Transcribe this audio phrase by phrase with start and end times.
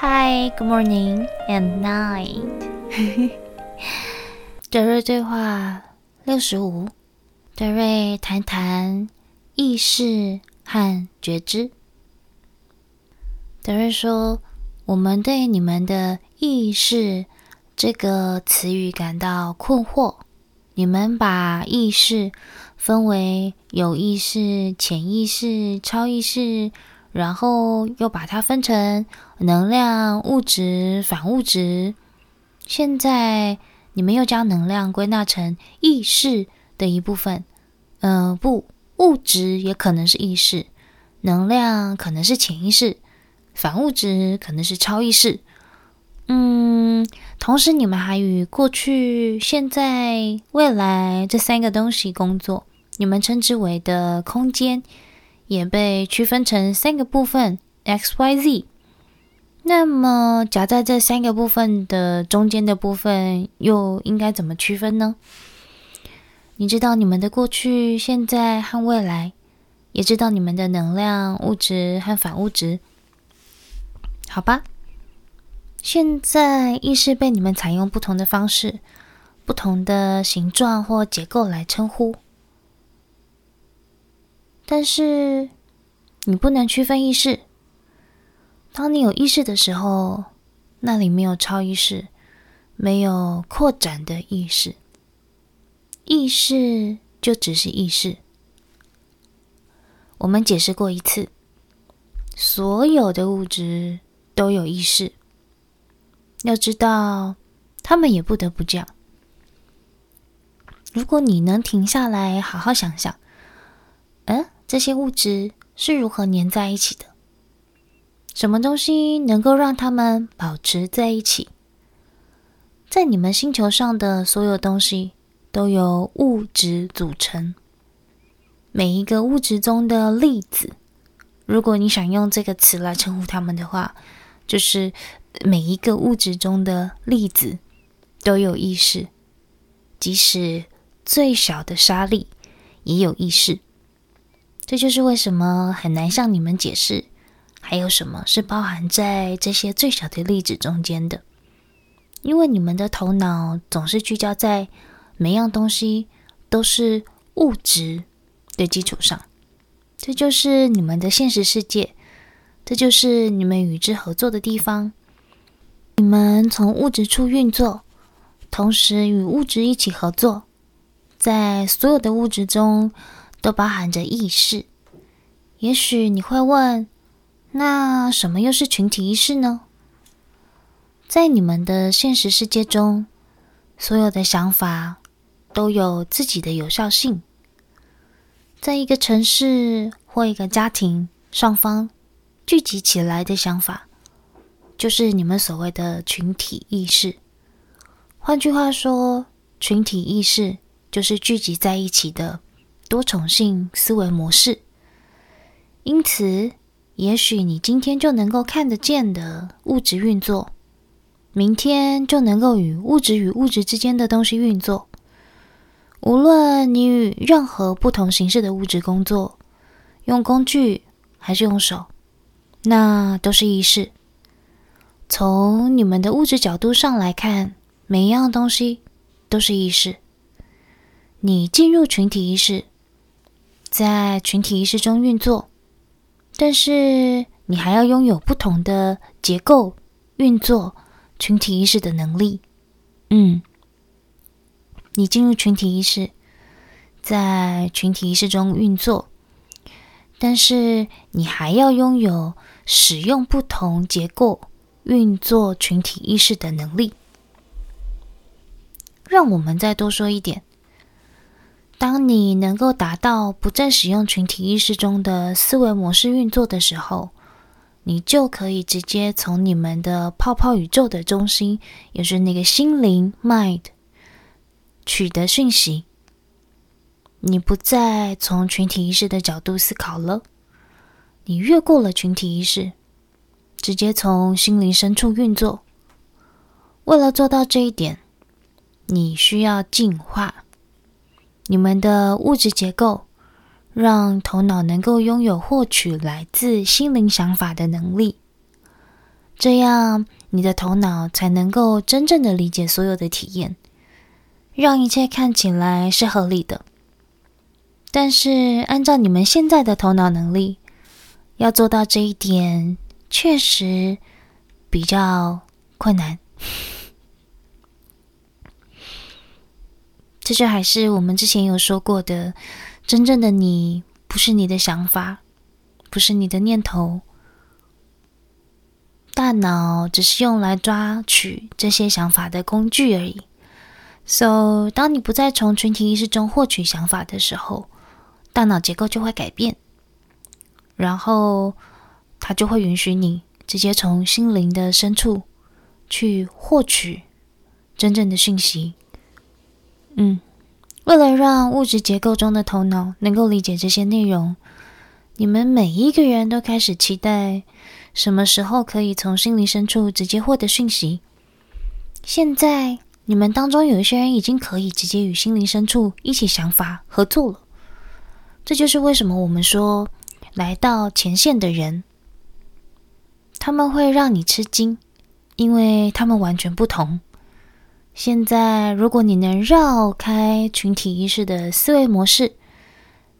[0.00, 2.44] Hi, good morning and night。
[4.70, 5.82] 德瑞对话
[6.22, 6.88] 六十五，
[7.56, 9.08] 德瑞谈谈
[9.56, 11.72] 意识和觉知。
[13.60, 14.40] 德瑞说
[14.86, 17.26] ：“我们对你们的意识
[17.74, 20.18] 这个词语感到困惑。
[20.74, 22.30] 你们把意识
[22.76, 26.70] 分为有意识、潜意识、超意识。”
[27.12, 29.06] 然后又把它分成
[29.38, 31.94] 能量、物质、反物质。
[32.66, 33.58] 现在
[33.94, 36.46] 你们又将能量归纳成意识
[36.76, 37.44] 的一部分。
[38.00, 38.66] 嗯、不，
[38.98, 40.66] 物质也可能是意识，
[41.22, 42.98] 能量可能是潜意识，
[43.54, 45.40] 反物质可能是超意识。
[46.28, 47.06] 嗯，
[47.40, 52.66] 同时你们还与过去、现在、未来这三个东西工作，
[52.98, 54.82] 你们称之为的空间。
[55.48, 58.64] 也被区分成三个部分，X、Y、Z。
[59.64, 65.16] 那么夹在这三个部分的中间的部分，又应该怎么区分呢？
[66.56, 69.32] 你知道你们的过去、现在和未来，
[69.92, 72.80] 也知道你们的能量、物质和反物质。
[74.28, 74.64] 好吧，
[75.82, 78.80] 现在意识被你们采用不同的方式、
[79.44, 82.14] 不同的形状或结构来称呼。
[84.70, 85.48] 但是，
[86.24, 87.40] 你不能区分意识。
[88.70, 90.22] 当你有意识的时候，
[90.80, 92.06] 那里没有超意识，
[92.76, 94.74] 没有扩展的意识。
[96.04, 98.18] 意识就只是意识。
[100.18, 101.30] 我们解释过一次，
[102.36, 104.00] 所有的物质
[104.34, 105.10] 都有意识。
[106.42, 107.36] 要知道，
[107.82, 108.86] 他们也不得不这样。
[110.92, 113.18] 如果你能停下来，好好想想，
[114.26, 114.44] 嗯？
[114.68, 117.06] 这些物质是如何粘在一起的？
[118.34, 121.48] 什么东西能够让它们保持在一起？
[122.90, 125.12] 在你们星球上的所有东西
[125.50, 127.54] 都由物质组成。
[128.70, 130.74] 每一个物质中的粒子，
[131.46, 133.94] 如果你想用这个词来称呼它们的话，
[134.46, 134.92] 就是
[135.42, 137.58] 每一个物质中的粒子
[138.22, 139.08] 都有意识，
[139.98, 140.66] 即使
[141.06, 142.26] 最小的沙粒
[142.84, 143.60] 也有意识。
[144.68, 147.06] 这就是为什么很难向你们解释，
[147.58, 151.22] 还有什么是包含在这些最小的粒子中间的，
[152.20, 154.68] 因为你们的头脑总是聚焦在
[155.16, 156.06] 每样东西
[156.50, 157.02] 都是
[157.36, 158.04] 物质
[158.58, 159.18] 的基础上。
[159.96, 161.94] 这就是你们的现实世界，
[162.66, 164.92] 这就是你们与之合作的地方。
[165.96, 167.84] 你们从物质处运作，
[168.50, 170.42] 同时与物质一起合作，
[171.16, 172.92] 在所有的物质中。
[173.48, 174.66] 都包含着意识。
[175.60, 176.86] 也许你会问，
[177.52, 179.62] 那什么又是群体意识呢？
[181.08, 183.06] 在你们的现实世界中，
[183.78, 184.96] 所有的想法
[185.54, 187.22] 都有自己的有效性。
[188.60, 191.88] 在一个城市或一个家庭，双方
[192.44, 193.88] 聚集起来的想法，
[194.76, 197.16] 就是你们所谓的群体意识。
[198.18, 199.24] 换句话说，
[199.58, 200.58] 群体意识
[200.90, 202.40] 就是聚集在一起的。
[202.88, 204.60] 多重性思维模式，
[205.82, 206.52] 因此，
[206.96, 210.52] 也许你今天就能够看得见的物质运作，
[211.32, 214.88] 明天就能够与物质与物质之间的东西运作。
[216.00, 219.38] 无论你与任何不同形式的物质工作，
[220.06, 220.82] 用工具
[221.18, 221.86] 还是用手，
[222.62, 223.90] 那都是意识。
[225.10, 227.54] 从你们的物质角度上来看，
[227.86, 228.80] 每一样东西
[229.28, 229.96] 都是意识。
[231.20, 232.64] 你进入群体意识。
[233.70, 235.48] 在群体意识中运作，
[236.36, 239.76] 但是你还要拥有不同的结构
[240.16, 240.74] 运作
[241.18, 242.40] 群体意识的能力。
[243.10, 243.42] 嗯，
[244.94, 246.10] 你进入群体意识，
[247.02, 249.08] 在群体意识中运作，
[250.18, 252.34] 但是你还要拥有
[252.66, 254.40] 使用不同结构
[254.84, 256.94] 运作群体意识的能力。
[259.08, 260.42] 让我们再多说一点。
[261.78, 267.10] 当你能够达到不再使用群体意识中的思维模式运作的时候，
[267.84, 271.60] 你就可以直接从你们的泡泡宇宙的中心，
[271.92, 273.62] 也是那个心灵 （mind）
[274.84, 275.84] 取得讯息。
[277.20, 280.22] 你不再从群体意识的角度思考了，
[281.26, 282.72] 你越过了群体意识，
[283.56, 285.62] 直接从心灵深处运作。
[286.84, 288.00] 为了做到这一点，
[288.86, 290.44] 你需要进化。
[291.48, 293.02] 你们的物质结构
[293.72, 298.16] 让头脑能够拥有获取来自心灵想法的能力，
[299.36, 303.56] 这样你的头脑才能够真正的理解所有的体验，
[304.54, 306.64] 让一切看起来是合理的。
[307.90, 310.58] 但是，按照你们现在的头脑能力，
[311.38, 312.76] 要做到这一点，
[313.08, 313.96] 确实
[314.68, 315.40] 比较
[315.78, 316.18] 困难。
[320.28, 322.34] 这就还是我们之前有说过的，
[322.86, 325.20] 真正的你不是你的想法，
[325.88, 327.00] 不是你的念头，
[329.14, 333.22] 大脑只是用来抓取这些想法的工具而已。
[334.04, 337.70] So，当你不再从群体意识中获取想法的时候，
[338.34, 339.56] 大脑结构就会改变，
[340.76, 341.54] 然后
[342.20, 345.22] 它就会允许你直接从心灵的深处
[345.88, 347.04] 去获取
[347.78, 348.74] 真正的讯息。
[350.00, 350.20] 嗯，
[350.84, 354.36] 为了让物质结构中的头脑能够理解这些内容，
[355.16, 357.42] 你们每一个人都开始期待
[357.92, 361.00] 什么时候可以从心灵深处直接获得讯息。
[362.04, 367.40] 现在，你们当中有一些人已经可以直接与心灵深处一起想法合作了。
[368.44, 369.88] 这就是为什么我们说，
[370.34, 371.82] 来到前线的人，
[373.40, 374.78] 他们会让你吃惊，
[375.34, 377.00] 因为他们完全不同。
[377.98, 382.36] 现在，如果你能绕开群体意识的思维模式，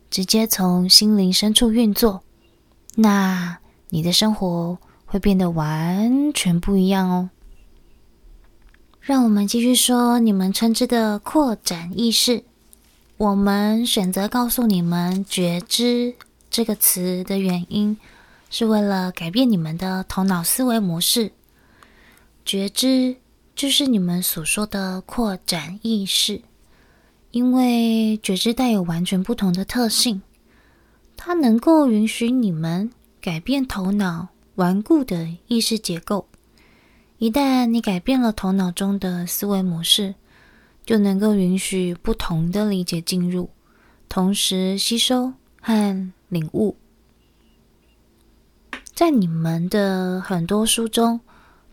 [0.08, 2.22] 直接从心灵深处运作，
[2.94, 3.58] 那
[3.88, 7.30] 你的生活会变得完全不一样哦。
[9.00, 12.44] 让我们继续说你们称之的扩展意识。
[13.16, 16.14] 我们选择告诉你们“觉知”
[16.48, 17.96] 这个词的原因，
[18.48, 21.32] 是为了改变你们的头脑思维模式。
[22.44, 23.16] 觉知。
[23.58, 26.42] 就是你们所说的扩展意识，
[27.32, 30.22] 因为觉知带有完全不同的特性，
[31.16, 36.28] 它能够允许你们改变头脑顽固的意识结构。
[37.18, 40.14] 一旦你改变了头脑中的思维模式，
[40.86, 43.50] 就能够允许不同的理解进入，
[44.08, 46.76] 同时吸收和领悟。
[48.94, 51.18] 在你们的很多书中，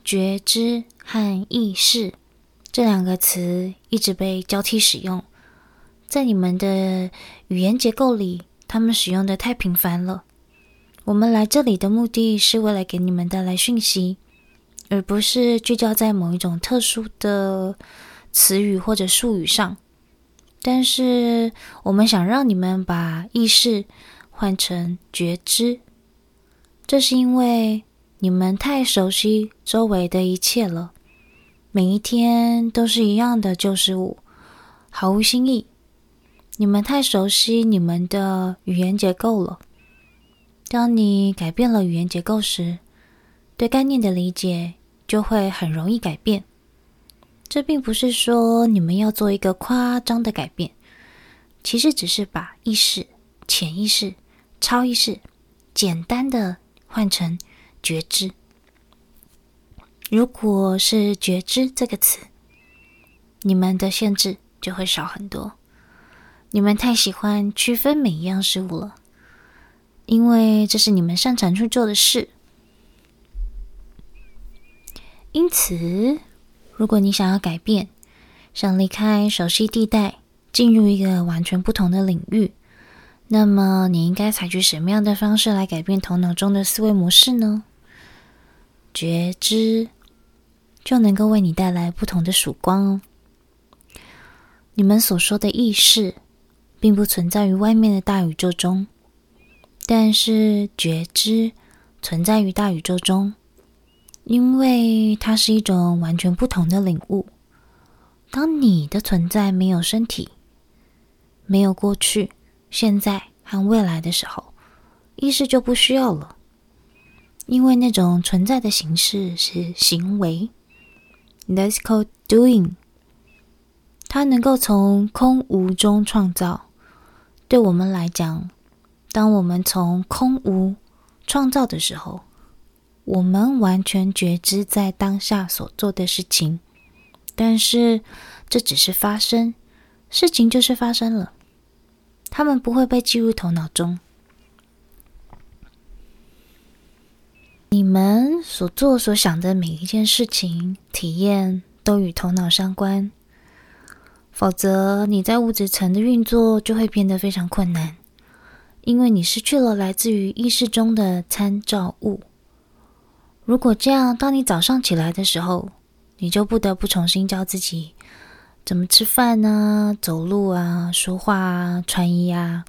[0.03, 0.85] 觉知。
[1.05, 2.13] 和意识
[2.71, 5.23] 这两个词一直被交替使用，
[6.07, 7.11] 在你们的
[7.47, 10.23] 语言结构里，他们使用的太频繁了。
[11.05, 14.17] 我们来这里的目的是为了给你们带来讯息，
[14.89, 17.75] 而不是聚焦在某一种特殊的
[18.31, 19.77] 词语或者术语上。
[20.63, 21.51] 但是，
[21.83, 23.85] 我们想让你们把意识
[24.31, 25.79] 换成觉知，
[26.87, 27.83] 这是因为
[28.17, 30.93] 你们太熟悉周围的一切了。
[31.75, 34.17] 每一天都是一样的旧事物，
[34.89, 35.67] 毫无新意。
[36.55, 39.59] 你们太熟悉你们的语言结构了。
[40.69, 42.77] 当你改变了语言结构时，
[43.57, 44.75] 对概念的理解
[45.05, 46.45] 就会很容易改变。
[47.49, 50.71] 这并不是说你们要做一个夸张的改变，
[51.61, 53.05] 其实只是把意识、
[53.49, 54.15] 潜意识、
[54.61, 55.19] 超意识
[55.73, 56.55] 简单的
[56.87, 57.37] 换成
[57.83, 58.31] 觉知。
[60.11, 62.19] 如果是觉知这个词，
[63.41, 65.53] 你们的限制就会少很多。
[66.51, 68.95] 你们太喜欢区分每一样事物了，
[70.05, 72.29] 因为这是你们擅长去做的事。
[75.31, 76.19] 因此，
[76.75, 77.89] 如果你想要改变，
[78.53, 80.19] 想离开熟悉地带，
[80.53, 82.53] 进入一个完全不同的领域，
[83.29, 87.63] 那么你应该采取什么样的方式来改变头脑中的思维模式呢？
[88.93, 89.89] 觉知。
[90.85, 93.01] 就能够为你带来不同的曙光哦。
[94.75, 96.13] 你们所说的意识，
[96.79, 98.85] 并不存在于外面的大宇宙中，
[99.87, 101.51] 但是觉知
[102.03, 103.33] 存在于大宇宙中，
[104.25, 107.25] 因为它是一种完全不同的领悟。
[108.29, 110.29] 当你的存在没有身体、
[111.47, 112.29] 没有过去、
[112.69, 114.53] 现在和未来的时候，
[115.15, 116.35] 意识就不需要了，
[117.47, 120.49] 因为那种存在的形式是行为。
[121.47, 122.71] That's called doing。
[124.07, 126.67] 它能够从空无中创造。
[127.47, 128.49] 对我们来讲，
[129.11, 130.75] 当我们从空无
[131.27, 132.21] 创造的时候，
[133.03, 136.59] 我们完全觉知在当下所做的事情。
[137.35, 138.01] 但是，
[138.49, 139.53] 这只是发生，
[140.09, 141.33] 事情就是发生了，
[142.29, 143.99] 它们不会被记入头脑中。
[147.75, 153.11] 你们所做所想的每一件事情、体验都与头脑相关，
[154.31, 157.97] 否则你在物质层的运作就会变得非常困难，
[158.85, 162.21] 因为你失去了来自于意识中的参照物。
[163.43, 165.69] 如果这样，当你早上起来的时候，
[166.19, 167.91] 你就不得不重新教自己
[168.63, 172.63] 怎么吃饭啊、走路啊、说话啊、穿衣啊。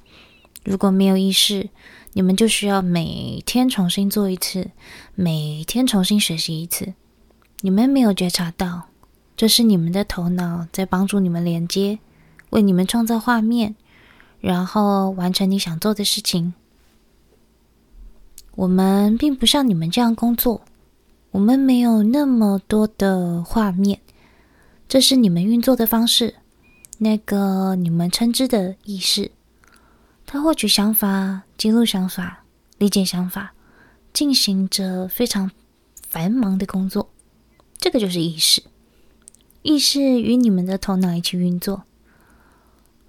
[0.65, 1.69] 如果没有意识，
[2.17, 4.71] 你们就需要每天重新做一次，
[5.13, 6.95] 每天重新学习一次。
[7.61, 8.87] 你们没有觉察到，
[9.35, 11.99] 这是你们的头脑在帮助你们连接，
[12.49, 13.75] 为你们创造画面，
[14.39, 16.55] 然后完成你想做的事情。
[18.55, 20.61] 我们并不像你们这样工作，
[21.29, 23.99] 我们没有那么多的画面，
[24.89, 26.33] 这是你们运作的方式。
[26.97, 29.29] 那个你们称之的意识，
[30.29, 32.43] 他获取想法、记录想法、
[32.77, 33.53] 理解想法，
[34.11, 35.49] 进行着非常
[36.09, 37.09] 繁忙的工作。
[37.77, 38.61] 这个就是意识，
[39.61, 41.83] 意识与你们的头脑一起运作，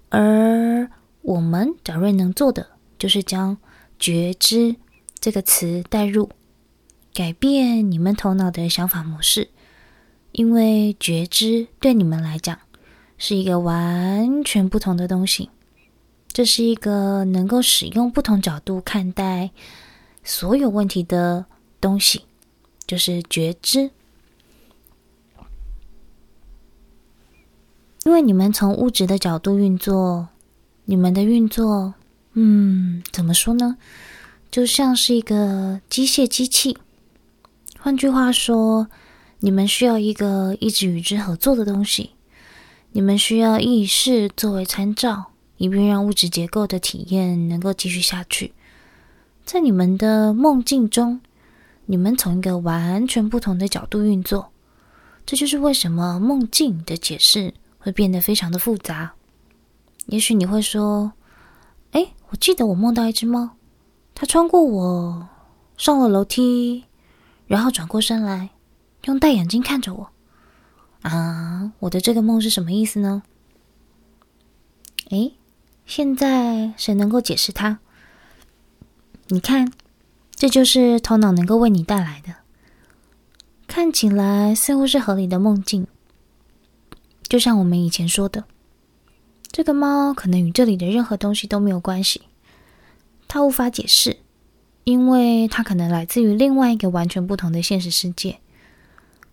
[0.07, 0.89] 而
[1.21, 3.57] 我们小瑞能做的，就是将
[3.99, 4.77] 觉知。
[5.19, 6.29] 这个词带入，
[7.13, 9.49] 改变你们头脑的想法模式，
[10.31, 12.57] 因为觉知对你们来讲
[13.17, 15.49] 是一个完全不同的东西。
[16.31, 19.51] 这是一个能够使用不同角度看待
[20.23, 21.45] 所有问题的
[21.81, 22.23] 东西，
[22.87, 23.91] 就是觉知。
[28.05, 30.29] 因为你们从物质的角度运作，
[30.85, 31.93] 你们的运作，
[32.33, 33.77] 嗯，怎么说呢？
[34.49, 36.77] 就像是一个机械机器，
[37.77, 38.87] 换句话说，
[39.39, 42.11] 你们需要一个一直与之合作的东西。
[42.93, 45.28] 你们需要意识作为参照，
[45.59, 48.53] 以便让物质结构的体验能够继续下去。
[49.45, 51.21] 在你们的梦境中，
[51.85, 54.51] 你们从一个完全不同的角度运作。
[55.25, 59.13] 这就是为什么梦境的解释会变得非常的复杂。
[60.07, 61.13] 也许你会说
[61.91, 63.51] ：“哎，我记得我梦到一只猫。”
[64.15, 65.29] 它穿过我，
[65.77, 66.85] 上了楼梯，
[67.45, 68.49] 然后转过身来，
[69.05, 70.09] 用大眼睛看着我。
[71.01, 73.23] 啊，我的这个梦是什么意思呢？
[75.11, 75.33] 诶，
[75.89, 77.79] 现在谁能够解释它？
[79.29, 79.71] 你看，
[80.35, 82.35] 这就是头脑能够为你带来的，
[83.65, 85.87] 看起来似乎是合理的梦境。
[87.27, 88.43] 就像我们以前说的，
[89.51, 92.21] 这个猫可能与这里的任何东西都没有关系。
[93.27, 94.17] 它无法解释，
[94.83, 98.37] 因为它可能来自于另外一个完全不同的现实世界。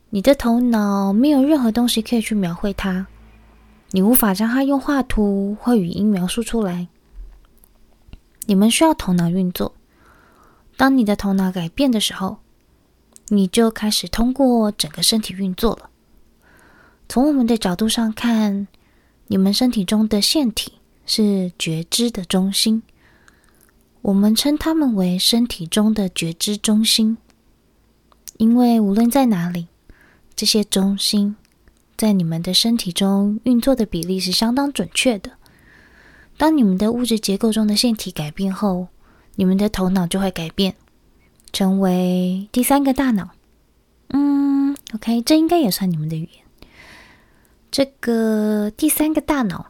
[0.08, 3.08] 你的头脑没有任何东西可以去描绘它，
[3.92, 6.88] 你无法将它用画图或语音描述出来。
[8.46, 9.74] 你们需要头脑运作。
[10.76, 12.38] 当你的头脑改变的时候，
[13.28, 15.90] 你就开始通过整个身体运作了。
[17.08, 18.68] 从我们的角度上看，
[19.28, 20.72] 你们身体中的腺体
[21.06, 22.82] 是觉知的中心。
[24.02, 27.16] 我们称它们为身体中的觉知中心，
[28.36, 29.66] 因为无论在哪里，
[30.36, 31.34] 这些中心
[31.96, 35.32] 在你们的身体中运作的比例是相当准确的。
[36.36, 38.88] 当你们的物质结构中的腺体改变后，
[39.36, 40.74] 你们的头脑就会改变，
[41.52, 43.30] 成为第三个大脑。
[44.08, 46.44] 嗯，OK，这应该也算你们的语言。
[47.70, 49.66] 这个第三个大脑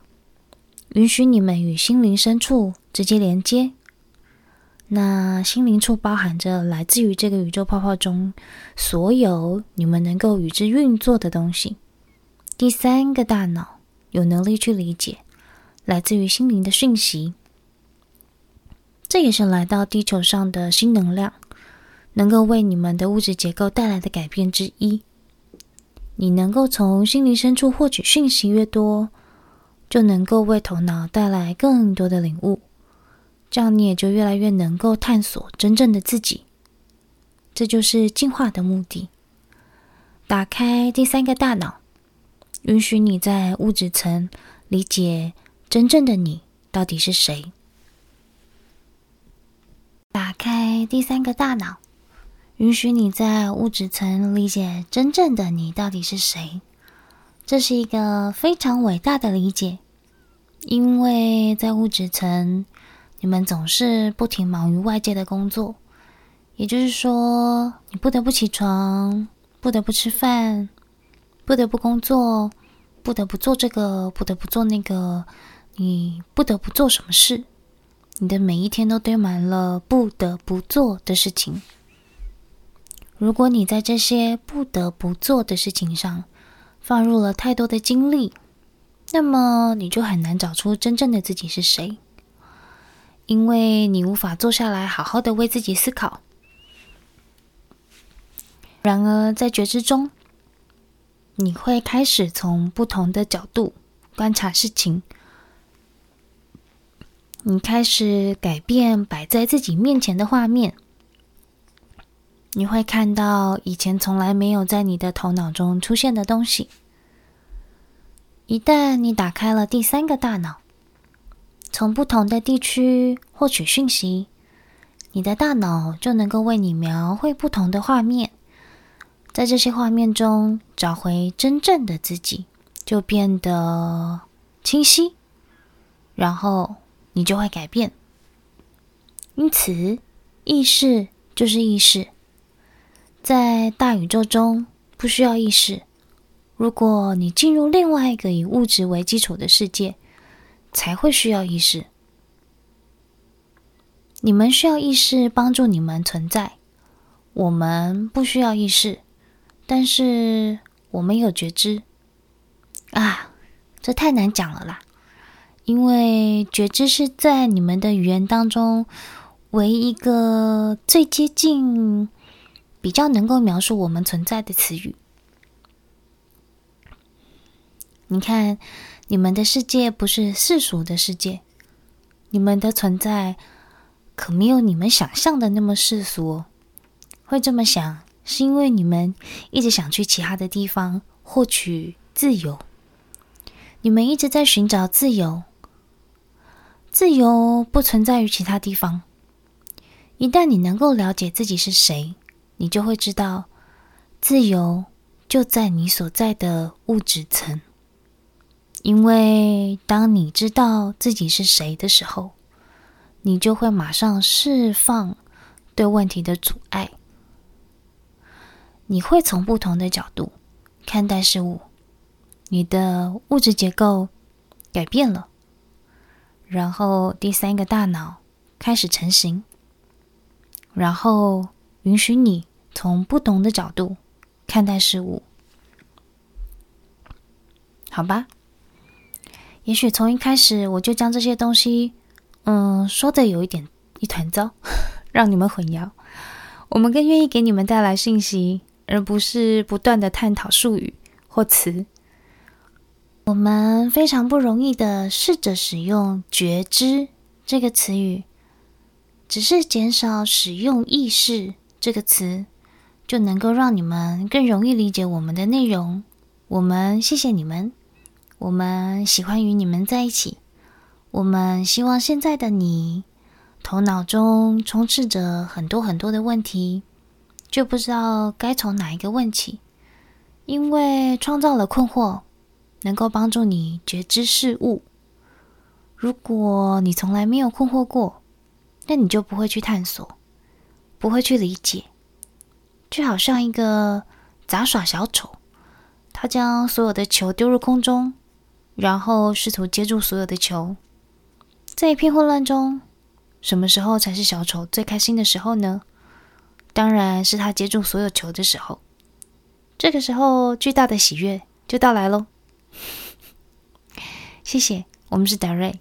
[0.91, 3.73] 允许你们与心灵深处直接连接。
[4.89, 8.33] 那心灵处包含着来自于这个宇宙泡泡中
[8.77, 11.77] 所有你们能够与之运作的东西。
[12.59, 13.81] 第三个大脑
[14.13, 15.19] 有能力去理解
[15.85, 17.35] 来自于心灵的讯息，
[19.07, 21.35] 这也是来到地球上的新能量，
[22.15, 25.03] 能够为你们的物质结构带来的改变之一。
[26.15, 29.11] 你能够从心灵深处获取讯息越多，
[29.91, 32.63] 就能够为头脑带来更多的领悟。
[33.51, 36.45] 这样你也就越来越能够探索真正的自己，
[37.53, 39.11] 这就是进化的目的。
[40.27, 41.81] 打开第三个大脑，
[42.67, 44.29] 允许你在物质层
[44.67, 45.33] 理解
[45.71, 46.41] 真正的你
[46.73, 47.53] 到底是谁。
[50.11, 51.77] 打开第三个大脑，
[52.57, 56.61] 允许你在物质层理解真正的你到底是谁。
[57.45, 59.79] 这是一个非常伟大的理解，
[60.63, 62.67] 因为在物质层。
[63.21, 65.75] 你们总是不停忙于外界的工作，
[66.57, 69.27] 也就是说，你不得不起床，
[69.61, 70.69] 不得不吃饭，
[71.47, 72.51] 不得不工作，
[73.05, 75.25] 不得不做这个，不得不做那个，
[75.77, 77.45] 你不得不做什么事？
[78.19, 81.63] 你的每一天都堆满了不得不做的事情。
[83.17, 86.25] 如果你在这些不得不做的事情上
[86.81, 88.35] 放入了太多的精力，
[89.13, 91.97] 那么你就很难找出真正的自己是谁。
[93.27, 96.21] 因为你无法坐下来好好的为自己思考，
[98.83, 100.11] 然而，在觉知中，
[101.37, 103.75] 你会开始从不同的角度
[104.17, 105.03] 观察事情。
[107.43, 110.75] 你开始改变摆在自己面前的画面，
[112.55, 116.69] 你会看到以前从来没有在你的头脑中出现的东西。
[118.47, 120.57] 一旦你打开了第三个大脑，
[121.71, 124.27] 从不同的地区获取讯息，
[125.13, 128.31] 你的大脑就能够为你描绘不同的画面，
[129.37, 132.47] 在这些画面中找回真正的自己，
[132.87, 134.23] 就变得
[134.65, 135.15] 清晰，
[136.15, 136.77] 然后。
[137.13, 137.93] 你就会改变。
[139.37, 139.99] 因此，
[140.45, 142.09] 意识就是意识，
[143.23, 144.67] 在大宇宙中
[144.99, 145.83] 不需要意识。
[146.57, 149.95] 如果你进入另外一个以物质为基础的世界，
[150.73, 151.87] 才会需要意识。
[154.21, 156.59] 你们需要意识帮助你们存在，
[157.33, 159.01] 我们不需要意识，
[159.67, 161.83] 但是我们有觉知。
[162.93, 163.33] 啊，
[163.81, 164.79] 这太难讲了啦！
[165.65, 168.87] 因为觉知是在你们的语言当中
[169.51, 172.09] 唯一一个最接近、
[172.81, 174.95] 比较能够描述我们存在的词语。
[178.07, 178.59] 你看，
[179.09, 181.41] 你们的世界不是世俗的世界，
[182.31, 183.37] 你们的存在
[184.15, 186.45] 可没有你们想象的那么世俗。
[187.25, 189.15] 会这么想，是因为你们
[189.51, 192.59] 一直想去其他的地方获取自由，
[193.81, 195.45] 你们一直在寻找自由。
[196.91, 199.03] 自由不存在于其他地方。
[200.19, 202.15] 一旦你能够了解自己是谁，
[202.57, 203.45] 你就会知道，
[204.21, 204.85] 自由
[205.29, 207.61] 就在你所在的物质层。
[208.83, 212.31] 因为当你知道自己是谁的时候，
[213.23, 215.17] 你就会马上释放
[215.75, 216.91] 对问题的阻碍。
[218.87, 220.33] 你会从不同的角度
[220.87, 221.61] 看待事物，
[222.49, 224.09] 你的物质结构
[224.73, 225.27] 改变了。
[226.47, 228.19] 然后第三个大脑
[228.59, 229.43] 开始成型，
[230.73, 231.49] 然后
[231.83, 233.97] 允许你从不同的角度
[234.47, 235.23] 看待事物，
[237.91, 238.29] 好吧？
[239.65, 241.93] 也许从一开始我就将这些东西，
[242.45, 243.67] 嗯，说的有一点
[243.99, 244.53] 一团糟，
[245.11, 245.91] 让你们混淆。
[246.69, 250.95] 我们更愿意给你们带来信息，而不是不断的探讨术语
[251.29, 251.87] 或词。
[253.25, 257.09] 我们非常不容易的试着使用“觉知”
[257.45, 258.23] 这个词语，
[259.29, 262.47] 只是减少使用“意识”这个词，
[263.07, 266.05] 就能够让你们更容易理解我们的内容。
[266.47, 267.73] 我们谢谢你们，
[268.39, 270.39] 我们喜欢与你们在一起。
[271.11, 273.03] 我们希望现在的你
[273.63, 276.83] 头脑中充斥着很多很多的问题，
[277.57, 279.61] 就不知道该从哪一个问起，
[280.45, 282.21] 因为创造了困惑。
[282.83, 284.83] 能够帮助你觉知事物。
[285.97, 288.21] 如果你从来没有困惑过，
[288.87, 290.19] 那你就不会去探索，
[290.99, 291.85] 不会去理解。
[292.91, 294.03] 就好像一个
[294.47, 295.31] 杂耍小丑，
[296.13, 298.13] 他将所有的球丢入空中，
[298.75, 300.77] 然后试图接住所有的球。
[301.65, 302.83] 在一片混乱中，
[303.41, 305.81] 什么时候才是小丑最开心的时候呢？
[306.77, 308.83] 当然是他接住所有球的时候。
[309.79, 312.27] 这个时候，巨大的喜悦就到来喽。
[314.45, 315.79] 谢谢，我们是达瑞。